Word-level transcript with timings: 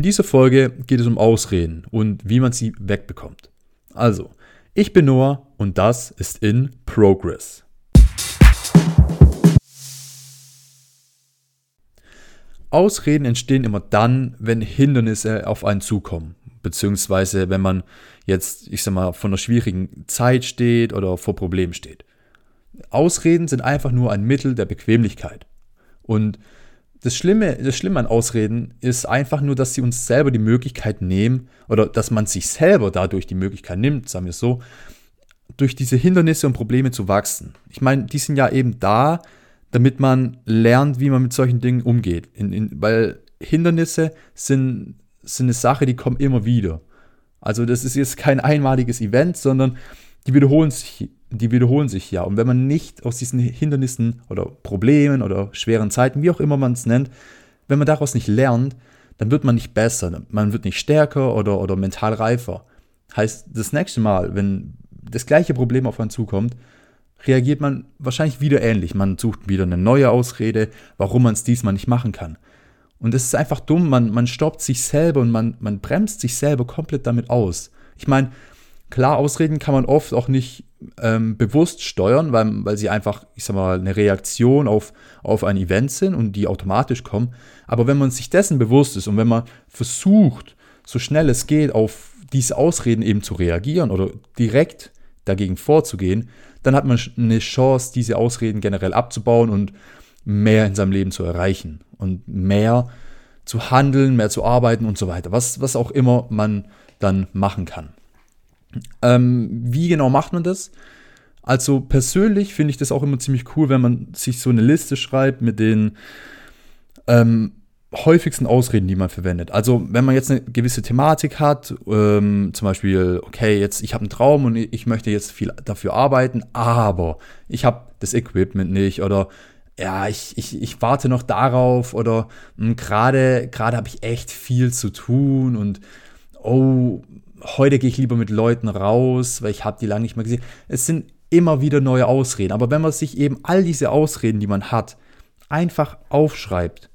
In 0.00 0.04
dieser 0.04 0.24
Folge 0.24 0.70
geht 0.86 0.98
es 0.98 1.06
um 1.06 1.18
Ausreden 1.18 1.84
und 1.90 2.22
wie 2.24 2.40
man 2.40 2.52
sie 2.52 2.72
wegbekommt. 2.78 3.50
Also, 3.92 4.30
ich 4.72 4.94
bin 4.94 5.04
Noah 5.04 5.46
und 5.58 5.76
das 5.76 6.10
ist 6.10 6.38
in 6.38 6.70
Progress. 6.86 7.64
Ausreden 12.70 13.26
entstehen 13.26 13.64
immer 13.64 13.80
dann, 13.80 14.36
wenn 14.38 14.62
Hindernisse 14.62 15.46
auf 15.46 15.66
einen 15.66 15.82
zukommen. 15.82 16.34
Beziehungsweise 16.62 17.50
wenn 17.50 17.60
man 17.60 17.82
jetzt, 18.24 18.68
ich 18.68 18.82
sag 18.82 18.94
mal, 18.94 19.12
vor 19.12 19.28
einer 19.28 19.36
schwierigen 19.36 20.04
Zeit 20.06 20.46
steht 20.46 20.94
oder 20.94 21.18
vor 21.18 21.36
Problemen 21.36 21.74
steht. 21.74 22.06
Ausreden 22.88 23.48
sind 23.48 23.60
einfach 23.60 23.92
nur 23.92 24.10
ein 24.12 24.24
Mittel 24.24 24.54
der 24.54 24.64
Bequemlichkeit. 24.64 25.44
Und 26.00 26.38
das 27.02 27.16
Schlimme, 27.16 27.56
das 27.56 27.76
Schlimme 27.76 28.00
an 28.00 28.06
Ausreden 28.06 28.74
ist 28.80 29.06
einfach 29.06 29.40
nur, 29.40 29.54
dass 29.54 29.74
sie 29.74 29.80
uns 29.80 30.06
selber 30.06 30.30
die 30.30 30.38
Möglichkeit 30.38 31.00
nehmen, 31.00 31.48
oder 31.68 31.86
dass 31.86 32.10
man 32.10 32.26
sich 32.26 32.48
selber 32.48 32.90
dadurch 32.90 33.26
die 33.26 33.34
Möglichkeit 33.34 33.78
nimmt, 33.78 34.08
sagen 34.08 34.26
wir 34.26 34.30
es 34.30 34.38
so, 34.38 34.60
durch 35.56 35.74
diese 35.74 35.96
Hindernisse 35.96 36.46
und 36.46 36.52
Probleme 36.52 36.90
zu 36.90 37.08
wachsen. 37.08 37.54
Ich 37.68 37.80
meine, 37.80 38.04
die 38.04 38.18
sind 38.18 38.36
ja 38.36 38.50
eben 38.50 38.78
da, 38.80 39.22
damit 39.70 40.00
man 40.00 40.38
lernt, 40.44 41.00
wie 41.00 41.10
man 41.10 41.22
mit 41.22 41.32
solchen 41.32 41.60
Dingen 41.60 41.82
umgeht. 41.82 42.28
In, 42.34 42.52
in, 42.52 42.70
weil 42.82 43.20
Hindernisse 43.40 44.12
sind, 44.34 44.96
sind 45.22 45.46
eine 45.46 45.52
Sache, 45.54 45.86
die 45.86 45.96
kommen 45.96 46.16
immer 46.16 46.44
wieder. 46.44 46.80
Also 47.40 47.64
das 47.64 47.84
ist 47.84 47.94
jetzt 47.94 48.16
kein 48.16 48.40
einmaliges 48.40 49.00
Event, 49.00 49.36
sondern 49.36 49.78
die 50.26 50.34
wiederholen 50.34 50.70
sich 50.70 51.08
die 51.30 51.50
wiederholen 51.50 51.88
sich 51.88 52.10
ja. 52.10 52.22
Und 52.22 52.36
wenn 52.36 52.46
man 52.46 52.66
nicht 52.66 53.04
aus 53.04 53.18
diesen 53.18 53.38
Hindernissen 53.38 54.22
oder 54.28 54.46
Problemen 54.46 55.22
oder 55.22 55.48
schweren 55.52 55.90
Zeiten, 55.90 56.22
wie 56.22 56.30
auch 56.30 56.40
immer 56.40 56.56
man 56.56 56.72
es 56.72 56.86
nennt, 56.86 57.10
wenn 57.68 57.78
man 57.78 57.86
daraus 57.86 58.14
nicht 58.14 58.26
lernt, 58.26 58.76
dann 59.18 59.30
wird 59.30 59.44
man 59.44 59.54
nicht 59.54 59.74
besser, 59.74 60.22
man 60.30 60.52
wird 60.52 60.64
nicht 60.64 60.78
stärker 60.78 61.34
oder, 61.34 61.60
oder 61.60 61.76
mental 61.76 62.14
reifer. 62.14 62.64
Heißt, 63.16 63.48
das 63.52 63.72
nächste 63.72 64.00
Mal, 64.00 64.34
wenn 64.34 64.74
das 64.90 65.26
gleiche 65.26 65.54
Problem 65.54 65.86
auf 65.86 66.00
einen 66.00 66.10
zukommt, 66.10 66.56
reagiert 67.26 67.60
man 67.60 67.86
wahrscheinlich 67.98 68.40
wieder 68.40 68.62
ähnlich. 68.62 68.94
Man 68.94 69.18
sucht 69.18 69.48
wieder 69.48 69.64
eine 69.64 69.76
neue 69.76 70.10
Ausrede, 70.10 70.68
warum 70.96 71.24
man 71.24 71.34
es 71.34 71.44
diesmal 71.44 71.74
nicht 71.74 71.86
machen 71.86 72.12
kann. 72.12 72.38
Und 72.98 73.14
das 73.14 73.24
ist 73.24 73.34
einfach 73.34 73.60
dumm, 73.60 73.88
man, 73.88 74.10
man 74.10 74.26
stoppt 74.26 74.62
sich 74.62 74.82
selber 74.82 75.20
und 75.20 75.30
man, 75.30 75.56
man 75.60 75.80
bremst 75.80 76.20
sich 76.20 76.36
selber 76.36 76.66
komplett 76.66 77.06
damit 77.06 77.30
aus. 77.30 77.70
Ich 77.96 78.08
meine, 78.08 78.30
klar, 78.90 79.16
Ausreden 79.16 79.58
kann 79.58 79.74
man 79.74 79.86
oft 79.86 80.12
auch 80.12 80.28
nicht 80.28 80.64
ähm, 81.00 81.36
bewusst 81.36 81.82
steuern, 81.82 82.32
weil, 82.32 82.64
weil 82.64 82.76
sie 82.76 82.88
einfach, 82.88 83.24
ich 83.34 83.44
sag 83.44 83.54
mal, 83.54 83.78
eine 83.78 83.96
Reaktion 83.96 84.68
auf, 84.68 84.92
auf 85.22 85.44
ein 85.44 85.56
Event 85.56 85.90
sind 85.90 86.14
und 86.14 86.32
die 86.32 86.46
automatisch 86.46 87.02
kommen. 87.02 87.34
Aber 87.66 87.86
wenn 87.86 87.98
man 87.98 88.10
sich 88.10 88.30
dessen 88.30 88.58
bewusst 88.58 88.96
ist 88.96 89.06
und 89.06 89.16
wenn 89.16 89.28
man 89.28 89.44
versucht, 89.68 90.56
so 90.86 90.98
schnell 90.98 91.28
es 91.28 91.46
geht, 91.46 91.74
auf 91.74 92.12
diese 92.32 92.56
Ausreden 92.56 93.02
eben 93.02 93.22
zu 93.22 93.34
reagieren 93.34 93.90
oder 93.90 94.10
direkt 94.38 94.92
dagegen 95.24 95.56
vorzugehen, 95.56 96.28
dann 96.62 96.74
hat 96.74 96.84
man 96.84 96.98
eine 97.16 97.38
Chance, 97.38 97.92
diese 97.94 98.16
Ausreden 98.16 98.60
generell 98.60 98.94
abzubauen 98.94 99.50
und 99.50 99.72
mehr 100.24 100.66
in 100.66 100.74
seinem 100.74 100.92
Leben 100.92 101.10
zu 101.10 101.24
erreichen 101.24 101.80
und 101.96 102.26
mehr 102.28 102.88
zu 103.44 103.70
handeln, 103.70 104.16
mehr 104.16 104.30
zu 104.30 104.44
arbeiten 104.44 104.86
und 104.86 104.98
so 104.98 105.08
weiter. 105.08 105.32
Was, 105.32 105.60
was 105.60 105.76
auch 105.76 105.90
immer 105.90 106.26
man 106.30 106.66
dann 106.98 107.26
machen 107.32 107.64
kann. 107.64 107.90
Ähm, 109.02 109.48
wie 109.50 109.88
genau 109.88 110.10
macht 110.10 110.32
man 110.32 110.42
das? 110.42 110.70
Also 111.42 111.80
persönlich 111.80 112.54
finde 112.54 112.70
ich 112.70 112.76
das 112.76 112.92
auch 112.92 113.02
immer 113.02 113.18
ziemlich 113.18 113.56
cool, 113.56 113.68
wenn 113.68 113.80
man 113.80 114.08
sich 114.14 114.40
so 114.40 114.50
eine 114.50 114.60
Liste 114.60 114.96
schreibt 114.96 115.40
mit 115.40 115.58
den 115.58 115.96
ähm, 117.06 117.52
häufigsten 117.92 118.46
Ausreden, 118.46 118.86
die 118.86 118.94
man 118.94 119.08
verwendet. 119.08 119.50
Also 119.50 119.82
wenn 119.88 120.04
man 120.04 120.14
jetzt 120.14 120.30
eine 120.30 120.42
gewisse 120.42 120.82
Thematik 120.82 121.40
hat, 121.40 121.74
ähm, 121.86 122.50
zum 122.52 122.66
Beispiel, 122.66 123.20
okay, 123.24 123.58
jetzt 123.58 123.82
ich 123.82 123.94
habe 123.94 124.02
einen 124.02 124.10
Traum 124.10 124.44
und 124.44 124.56
ich 124.56 124.86
möchte 124.86 125.10
jetzt 125.10 125.32
viel 125.32 125.52
dafür 125.64 125.94
arbeiten, 125.94 126.44
aber 126.52 127.18
ich 127.48 127.64
habe 127.64 127.88
das 127.98 128.14
Equipment 128.14 128.70
nicht 128.70 129.02
oder 129.02 129.28
ja, 129.78 130.08
ich, 130.08 130.36
ich, 130.36 130.60
ich 130.60 130.82
warte 130.82 131.08
noch 131.08 131.22
darauf 131.22 131.94
oder 131.94 132.28
hm, 132.58 132.76
gerade 132.76 133.48
gerade 133.50 133.76
habe 133.76 133.88
ich 133.88 134.02
echt 134.02 134.30
viel 134.30 134.72
zu 134.72 134.90
tun 134.90 135.56
und 135.56 135.80
oh, 136.42 137.02
heute 137.42 137.78
gehe 137.78 137.90
ich 137.90 137.96
lieber 137.96 138.16
mit 138.16 138.30
Leuten 138.30 138.68
raus, 138.68 139.42
weil 139.42 139.50
ich 139.50 139.64
habe 139.64 139.78
die 139.80 139.86
lange 139.86 140.02
nicht 140.02 140.16
mehr 140.16 140.24
gesehen. 140.24 140.42
Es 140.68 140.86
sind 140.86 141.12
immer 141.30 141.60
wieder 141.60 141.80
neue 141.80 142.06
Ausreden. 142.06 142.52
Aber 142.52 142.70
wenn 142.70 142.82
man 142.82 142.92
sich 142.92 143.16
eben 143.16 143.38
all 143.42 143.62
diese 143.62 143.90
Ausreden, 143.90 144.40
die 144.40 144.46
man 144.46 144.70
hat, 144.70 144.96
einfach 145.48 145.98
aufschreibt 146.08 146.90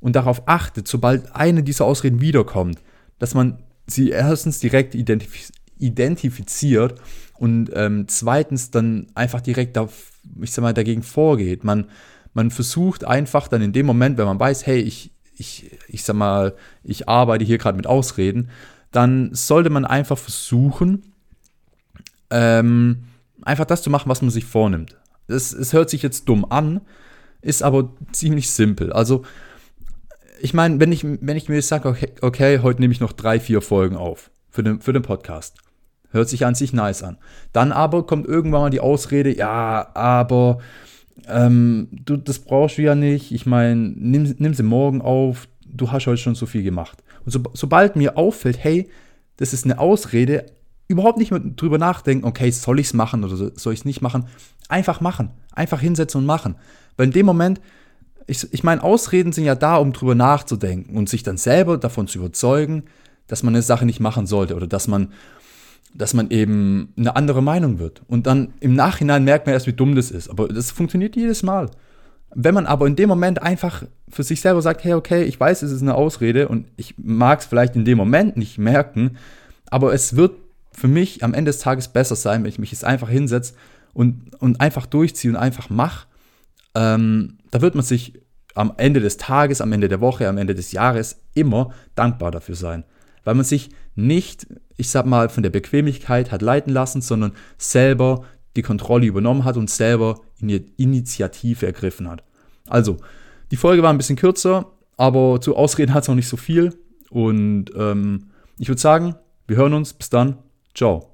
und 0.00 0.14
darauf 0.14 0.42
achtet, 0.46 0.86
sobald 0.86 1.34
eine 1.34 1.62
dieser 1.62 1.86
Ausreden 1.86 2.20
wiederkommt, 2.20 2.78
dass 3.18 3.34
man 3.34 3.62
sie 3.86 4.10
erstens 4.10 4.60
direkt 4.60 4.94
identif 4.94 5.50
identifiziert 5.78 7.00
und 7.38 7.72
ähm, 7.74 8.04
zweitens 8.06 8.70
dann 8.70 9.08
einfach 9.16 9.40
direkt 9.40 9.76
auf, 9.76 10.12
ich 10.40 10.52
sag 10.52 10.62
mal, 10.62 10.72
dagegen 10.72 11.02
vorgeht. 11.02 11.64
Man, 11.64 11.86
man 12.34 12.52
versucht 12.52 13.04
einfach 13.04 13.48
dann 13.48 13.62
in 13.62 13.72
dem 13.72 13.86
Moment, 13.86 14.16
wenn 14.16 14.26
man 14.26 14.38
weiß, 14.38 14.64
hey, 14.64 14.78
ich, 14.78 15.10
ich, 15.36 15.76
ich 15.88 16.04
sag 16.04 16.14
mal, 16.14 16.54
ich 16.84 17.08
arbeite 17.08 17.44
hier 17.44 17.58
gerade 17.58 17.76
mit 17.76 17.88
Ausreden, 17.88 18.50
dann 18.92 19.34
sollte 19.34 19.70
man 19.70 19.84
einfach 19.84 20.18
versuchen, 20.18 21.02
ähm, 22.30 23.04
einfach 23.42 23.64
das 23.64 23.82
zu 23.82 23.90
machen, 23.90 24.08
was 24.08 24.22
man 24.22 24.30
sich 24.30 24.44
vornimmt. 24.44 24.96
Es, 25.26 25.52
es 25.52 25.72
hört 25.72 25.90
sich 25.90 26.02
jetzt 26.02 26.28
dumm 26.28 26.46
an, 26.48 26.82
ist 27.40 27.62
aber 27.62 27.92
ziemlich 28.12 28.50
simpel. 28.50 28.92
Also, 28.92 29.22
ich 30.40 30.54
meine, 30.54 30.80
wenn 30.80 30.92
ich, 30.92 31.04
wenn 31.04 31.36
ich 31.36 31.48
mir 31.48 31.56
jetzt 31.56 31.68
sage, 31.68 31.88
okay, 31.88 32.12
okay, 32.20 32.58
heute 32.60 32.80
nehme 32.80 32.92
ich 32.92 33.00
noch 33.00 33.12
drei, 33.12 33.40
vier 33.40 33.60
Folgen 33.60 33.96
auf 33.96 34.30
für 34.50 34.62
den, 34.62 34.80
für 34.80 34.92
den 34.92 35.02
Podcast. 35.02 35.56
Hört 36.10 36.28
sich 36.28 36.44
an 36.44 36.54
sich 36.54 36.72
nice 36.72 37.02
an. 37.02 37.16
Dann 37.52 37.72
aber 37.72 38.06
kommt 38.06 38.26
irgendwann 38.26 38.60
mal 38.60 38.70
die 38.70 38.80
Ausrede, 38.80 39.34
ja, 39.34 39.90
aber 39.94 40.58
ähm, 41.26 41.88
du, 41.90 42.16
das 42.16 42.38
brauchst 42.40 42.76
du 42.76 42.82
ja 42.82 42.94
nicht. 42.94 43.32
Ich 43.32 43.46
meine, 43.46 43.76
nimm, 43.76 44.34
nimm 44.38 44.52
sie 44.52 44.62
morgen 44.62 45.00
auf, 45.00 45.48
du 45.72 45.90
hast 45.90 46.06
heute 46.06 46.18
schon 46.18 46.34
so 46.34 46.46
viel 46.46 46.62
gemacht. 46.62 47.02
Und 47.24 47.32
so, 47.32 47.40
sobald 47.54 47.96
mir 47.96 48.16
auffällt, 48.16 48.62
hey, 48.62 48.88
das 49.36 49.52
ist 49.52 49.64
eine 49.64 49.78
Ausrede, 49.78 50.46
überhaupt 50.88 51.18
nicht 51.18 51.30
mehr 51.30 51.40
drüber 51.40 51.78
nachdenken, 51.78 52.26
okay, 52.26 52.50
soll 52.50 52.78
ich 52.78 52.86
es 52.86 52.94
machen 52.94 53.24
oder 53.24 53.36
soll 53.36 53.72
ich 53.72 53.80
es 53.80 53.84
nicht 53.84 54.02
machen? 54.02 54.26
Einfach 54.68 55.00
machen. 55.00 55.30
Einfach 55.52 55.80
hinsetzen 55.80 56.20
und 56.20 56.26
machen. 56.26 56.56
Weil 56.96 57.06
in 57.06 57.12
dem 57.12 57.26
Moment, 57.26 57.60
ich, 58.26 58.52
ich 58.52 58.62
meine, 58.62 58.82
Ausreden 58.82 59.32
sind 59.32 59.44
ja 59.44 59.54
da, 59.54 59.76
um 59.76 59.92
drüber 59.92 60.14
nachzudenken 60.14 60.96
und 60.96 61.08
sich 61.08 61.22
dann 61.22 61.38
selber 61.38 61.78
davon 61.78 62.06
zu 62.06 62.18
überzeugen, 62.18 62.84
dass 63.26 63.42
man 63.42 63.54
eine 63.54 63.62
Sache 63.62 63.86
nicht 63.86 64.00
machen 64.00 64.26
sollte 64.26 64.54
oder 64.54 64.66
dass 64.66 64.88
man, 64.88 65.12
dass 65.94 66.14
man 66.14 66.30
eben 66.30 66.92
eine 66.96 67.16
andere 67.16 67.42
Meinung 67.42 67.78
wird. 67.78 68.02
Und 68.08 68.26
dann 68.26 68.52
im 68.60 68.74
Nachhinein 68.74 69.24
merkt 69.24 69.46
man 69.46 69.54
erst, 69.54 69.66
wie 69.66 69.72
dumm 69.72 69.94
das 69.94 70.10
ist. 70.10 70.28
Aber 70.28 70.48
das 70.48 70.70
funktioniert 70.70 71.16
jedes 71.16 71.42
Mal. 71.42 71.70
Wenn 72.34 72.54
man 72.54 72.66
aber 72.66 72.86
in 72.86 72.96
dem 72.96 73.08
Moment 73.08 73.42
einfach 73.42 73.82
für 74.08 74.22
sich 74.22 74.40
selber 74.40 74.62
sagt, 74.62 74.84
hey, 74.84 74.94
okay, 74.94 75.24
ich 75.24 75.38
weiß, 75.38 75.62
es 75.62 75.70
ist 75.70 75.82
eine 75.82 75.94
Ausrede 75.94 76.48
und 76.48 76.66
ich 76.76 76.94
mag 76.98 77.40
es 77.40 77.46
vielleicht 77.46 77.76
in 77.76 77.84
dem 77.84 77.98
Moment 77.98 78.36
nicht 78.36 78.58
merken, 78.58 79.16
aber 79.70 79.92
es 79.92 80.16
wird 80.16 80.32
für 80.72 80.88
mich 80.88 81.22
am 81.22 81.34
Ende 81.34 81.50
des 81.50 81.60
Tages 81.60 81.88
besser 81.88 82.16
sein, 82.16 82.42
wenn 82.42 82.48
ich 82.48 82.58
mich 82.58 82.72
jetzt 82.72 82.84
einfach 82.84 83.08
hinsetze 83.08 83.54
und, 83.92 84.34
und 84.40 84.60
einfach 84.60 84.86
durchziehe 84.86 85.32
und 85.32 85.36
einfach 85.36 85.68
mache. 85.70 86.06
Ähm, 86.74 87.38
da 87.50 87.60
wird 87.60 87.74
man 87.74 87.84
sich 87.84 88.14
am 88.54 88.72
Ende 88.76 89.00
des 89.00 89.16
Tages, 89.16 89.60
am 89.60 89.72
Ende 89.72 89.88
der 89.88 90.00
Woche, 90.00 90.28
am 90.28 90.38
Ende 90.38 90.54
des 90.54 90.72
Jahres 90.72 91.20
immer 91.34 91.72
dankbar 91.94 92.30
dafür 92.30 92.54
sein. 92.54 92.84
Weil 93.24 93.34
man 93.34 93.44
sich 93.44 93.70
nicht, 93.94 94.46
ich 94.76 94.90
sag 94.90 95.06
mal, 95.06 95.28
von 95.28 95.42
der 95.42 95.50
Bequemlichkeit 95.50 96.32
hat 96.32 96.42
leiten 96.42 96.72
lassen, 96.72 97.02
sondern 97.02 97.32
selber 97.58 98.24
die 98.56 98.62
Kontrolle 98.62 99.06
übernommen 99.06 99.44
hat 99.44 99.56
und 99.56 99.70
selber 99.70 100.20
in 100.40 100.48
Initiative 100.76 101.66
ergriffen 101.66 102.08
hat. 102.08 102.22
Also, 102.68 102.98
die 103.50 103.56
Folge 103.56 103.82
war 103.82 103.92
ein 103.92 103.98
bisschen 103.98 104.16
kürzer, 104.16 104.72
aber 104.96 105.40
zu 105.40 105.56
Ausreden 105.56 105.94
hat 105.94 106.02
es 106.02 106.08
noch 106.08 106.14
nicht 106.14 106.28
so 106.28 106.36
viel. 106.36 106.74
Und 107.10 107.66
ähm, 107.76 108.30
ich 108.58 108.68
würde 108.68 108.80
sagen, 108.80 109.14
wir 109.46 109.56
hören 109.56 109.74
uns. 109.74 109.92
Bis 109.92 110.10
dann. 110.10 110.38
Ciao. 110.74 111.11